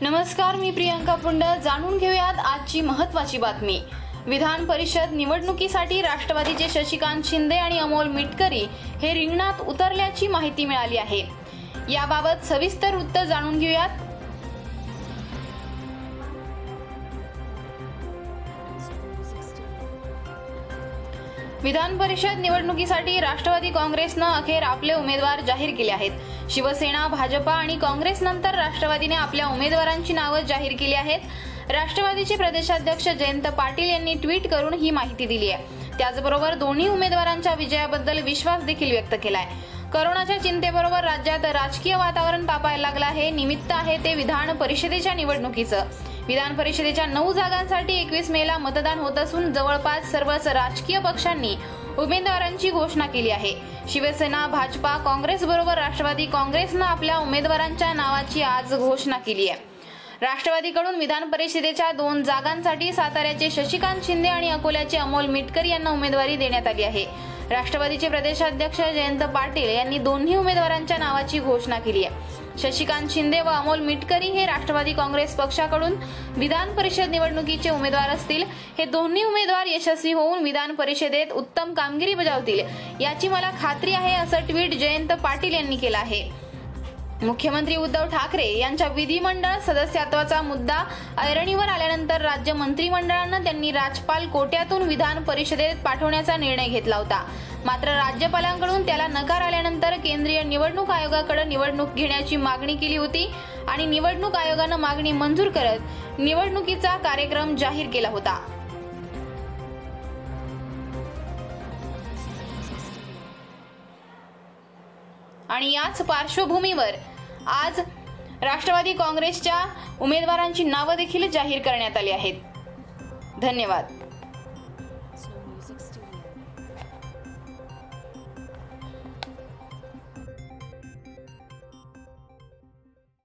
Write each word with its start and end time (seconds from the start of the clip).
नमस्कार 0.00 0.56
मी 0.56 0.70
प्रियंका 0.70 1.14
पुंड 1.14 1.44
जाणून 1.64 1.98
घेऊयात 1.98 2.34
आजची 2.34 2.80
महत्वाची 2.80 3.38
बातमी. 3.38 3.80
विधान 4.26 4.64
परिषद 4.64 5.12
निवडणुकीसाठी 5.12 6.02
राष्ट्रवादीचे 6.02 6.68
शशिकांत 6.68 7.22
शिंदे 7.24 7.56
आणि 7.56 7.78
अमोल 7.78 8.06
मिटकरी 8.06 8.66
हे 9.02 9.14
रिंगणात 9.14 9.60
उतरल्याची 9.60 10.26
माहिती 10.26 10.64
मिळाली 10.64 10.96
आहे. 10.96 11.26
याबाबत 11.90 12.44
सविस्तर 12.44 12.94
वृत्त 12.94 13.18
जाणून 13.28 13.58
घेऊयात. 13.58 13.88
विधान 21.66 21.96
परिषद 21.98 22.38
निवडणुकीसाठी 22.38 23.20
राष्ट्रवादी 23.20 23.70
काँग्रेसनं 23.70 24.26
अखेर 24.26 24.62
आपले 24.62 24.92
उमेदवार 24.94 25.40
जाहीर 25.40 25.74
केले 25.74 25.90
आहेत. 25.92 26.10
शिवसेना 26.50 27.06
भाजपा 27.08 27.52
आणि 27.52 27.76
काँग्रेस 27.76 28.22
नंतर 28.22 28.54
राष्ट्रवादीने 28.54 29.14
आपल्या 29.14 29.46
उमेदवारांची 29.46 30.12
नावं 30.12 30.40
जाहीर 30.40 30.72
केली 30.78 30.94
आहेत. 30.94 31.20
राष्ट्रवादीचे 31.70 32.36
प्रदेशाध्यक्ष 32.36 33.08
जयंत 33.08 33.46
पाटील 33.46 33.90
यांनी 33.90 34.14
ट्विट 34.14 34.46
करून 34.46 34.74
ही 34.74 34.90
माहिती 34.90 35.26
दिली 35.26 35.50
आहे. 35.50 35.64
त्याचबरोबर 35.98 36.54
दोन्ही 36.54 36.88
उमेदवारांच्या 36.88 37.54
विजयाबद्दल 37.54 38.22
विश्वास 38.22 38.62
देखील 38.62 38.90
व्यक्त 38.90 39.14
केलाय. 39.22 39.46
करोनाच्या 39.92 40.38
चिंतेबरोबर 40.42 41.04
राज्यात 41.04 41.44
राजकीय 41.44 41.94
वातावरण 41.96 42.46
तापायला 42.48 42.82
लागलं 42.82 43.06
आहे. 43.06 43.30
निमित्त 43.30 43.72
आहे 43.72 43.96
ते 43.96 44.14
विधान 44.14 44.56
परिषदेच्या 44.56 45.14
निवडणुकीचं. 45.14 45.84
विधान 46.28 46.56
परिषदेच्या 46.56 47.06
नऊ 47.06 47.32
जागांसाठी 47.32 48.00
एकवीस 48.00 48.30
मेला 48.30 48.56
मतदान 48.58 48.98
होत 48.98 49.18
असून 49.18 49.52
जवळपास 49.52 50.10
सर्वच 50.10 50.46
राजकीय 50.46 50.98
पक्षांनी 50.98 51.54
उमेदवारांची 51.98 52.70
घोषणा 52.70 53.06
केली 53.06 53.30
आहे. 53.30 53.52
शिवसेना 53.88 54.46
भाजपा 54.46 54.96
काँग्रेस 54.96 55.44
बरोबर 55.44 55.78
राष्ट्रवादी 55.78 56.26
काँग्रेसनं 56.26 56.84
आपल्या 56.84 57.18
उमेदवारांच्या 57.18 57.92
नावाची 57.92 58.42
आज 58.42 58.74
घोषणा 58.74 59.18
केली 59.18 59.48
आहे. 59.48 59.64
राष्ट्रवादीकडून 60.20 60.94
विधान 60.94 61.30
परिषदेच्या 61.30 61.90
दोन 61.92 62.22
जागांसाठी 62.22 62.92
साताऱ्याचे 62.92 63.50
शशिकांत 63.50 64.00
शिंदे 64.04 64.28
आणि 64.28 64.50
अकोल्याचे 64.50 64.96
अमोल 64.96 65.26
मिटकर 65.26 65.64
यांना 65.64 65.90
उमेदवारी 65.90 66.36
देण्यात 66.36 66.66
आली 66.66 66.82
आहे. 66.82 67.06
राष्ट्रवादीचे 67.50 68.08
प्रदेशाध्यक्ष 68.08 68.76
जयंत 68.76 69.22
पाटील 69.24 69.68
यांनी 69.68 69.98
दोन्ही 69.98 70.36
उमेदवारांच्या 70.36 70.96
नावाची 70.98 71.38
घोषणा 71.38 71.78
केली 71.78 72.04
आहे. 72.04 72.34
शशिकांत 72.58 73.08
शिंदे 73.10 73.40
व 73.40 73.48
अमोल 73.48 73.80
मिटकरी 73.80 74.30
हे 74.30 74.46
राष्ट्रवादी 74.46 74.92
काँग्रेस 74.92 75.36
पक्षाकडून 75.36 75.94
विधान 76.36 76.74
परिषद 76.74 77.10
निवडणुकीचे 77.10 77.70
उमेदवार 77.70 78.08
असतील. 78.08 78.44
हे 78.78 78.84
दोन्ही 78.84 79.24
उमेदवार 79.24 79.66
यशस्वी 79.66 80.12
होऊन 80.12 80.42
विधान 80.42 80.74
परिषदेत 80.74 81.32
उत्तम 81.32 81.74
कामगिरी 81.74 82.14
बजावतील 82.14 82.64
याची 83.00 83.28
मला 83.28 83.50
खात्री 83.60 83.92
आहे 83.92 84.14
असं 84.14 84.46
ट्विट 84.48 84.74
जयंत 84.74 85.12
पाटील 85.12 85.54
यांनी 85.54 85.76
केलं 85.76 85.98
आहे. 85.98 86.45
मुख्यमंत्री 87.22 87.76
उद्धव 87.76 88.04
ठाकरे 88.04 88.46
यांच्या 88.58 88.86
विधिमंडळ 88.88 89.58
सदस्यत्वाचा 89.66 90.40
मुद्दा 90.42 90.82
ऐरणीवर 91.18 91.68
आल्यानंतर 91.68 92.20
राज्य 92.20 92.52
मंत्रिमंडळानं 92.52 93.44
त्यांनी 93.44 93.70
राजपाल 93.72 94.26
कोट्यातून 94.28 94.82
विधान 94.82 95.22
परिषदेत 95.22 95.76
पाठवण्याचा 95.84 96.36
निर्णय 96.36 96.68
घेतला 96.68 96.96
होता. 96.96 97.22
मात्र 97.64 97.88
राज्यपालांकडून 97.88 98.86
त्याला 98.86 99.06
नकार 99.06 99.42
आल्यानंतर 99.42 99.94
केंद्रीय 99.94 100.42
निवडणूक 100.42 100.90
आयोगाकडे 100.90 101.44
निवडणूक 101.44 101.94
घेण्याची 101.94 102.36
मागणी 102.36 102.76
केली 102.76 102.96
होती 102.96 103.30
आणि 103.68 103.86
निवडणूक 103.86 104.36
आयोगानं 104.36 104.76
मागणी 104.76 105.12
मंजूर 105.12 105.48
करत 105.48 106.18
निवडणुकीचा 106.18 106.96
कार्यक्रम 106.96 107.56
जाहीर 107.56 107.86
केला 107.92 108.08
होता. 108.08 108.38
आणि 115.48 115.72
याच 115.72 116.02
पार्श्वभूमीवर 116.02 116.94
आज 117.46 117.80
राष्ट्रवादी 118.42 118.92
काँग्रेसच्या 118.92 119.64
उमेदवारांची 120.00 120.64
नावं 120.64 120.96
देखील 120.96 121.30
जाहीर 121.30 121.62
करण्यात 121.62 121.96
आली 121.96 122.10
आहेत. 122.10 122.34
धन्यवाद. 123.40 123.86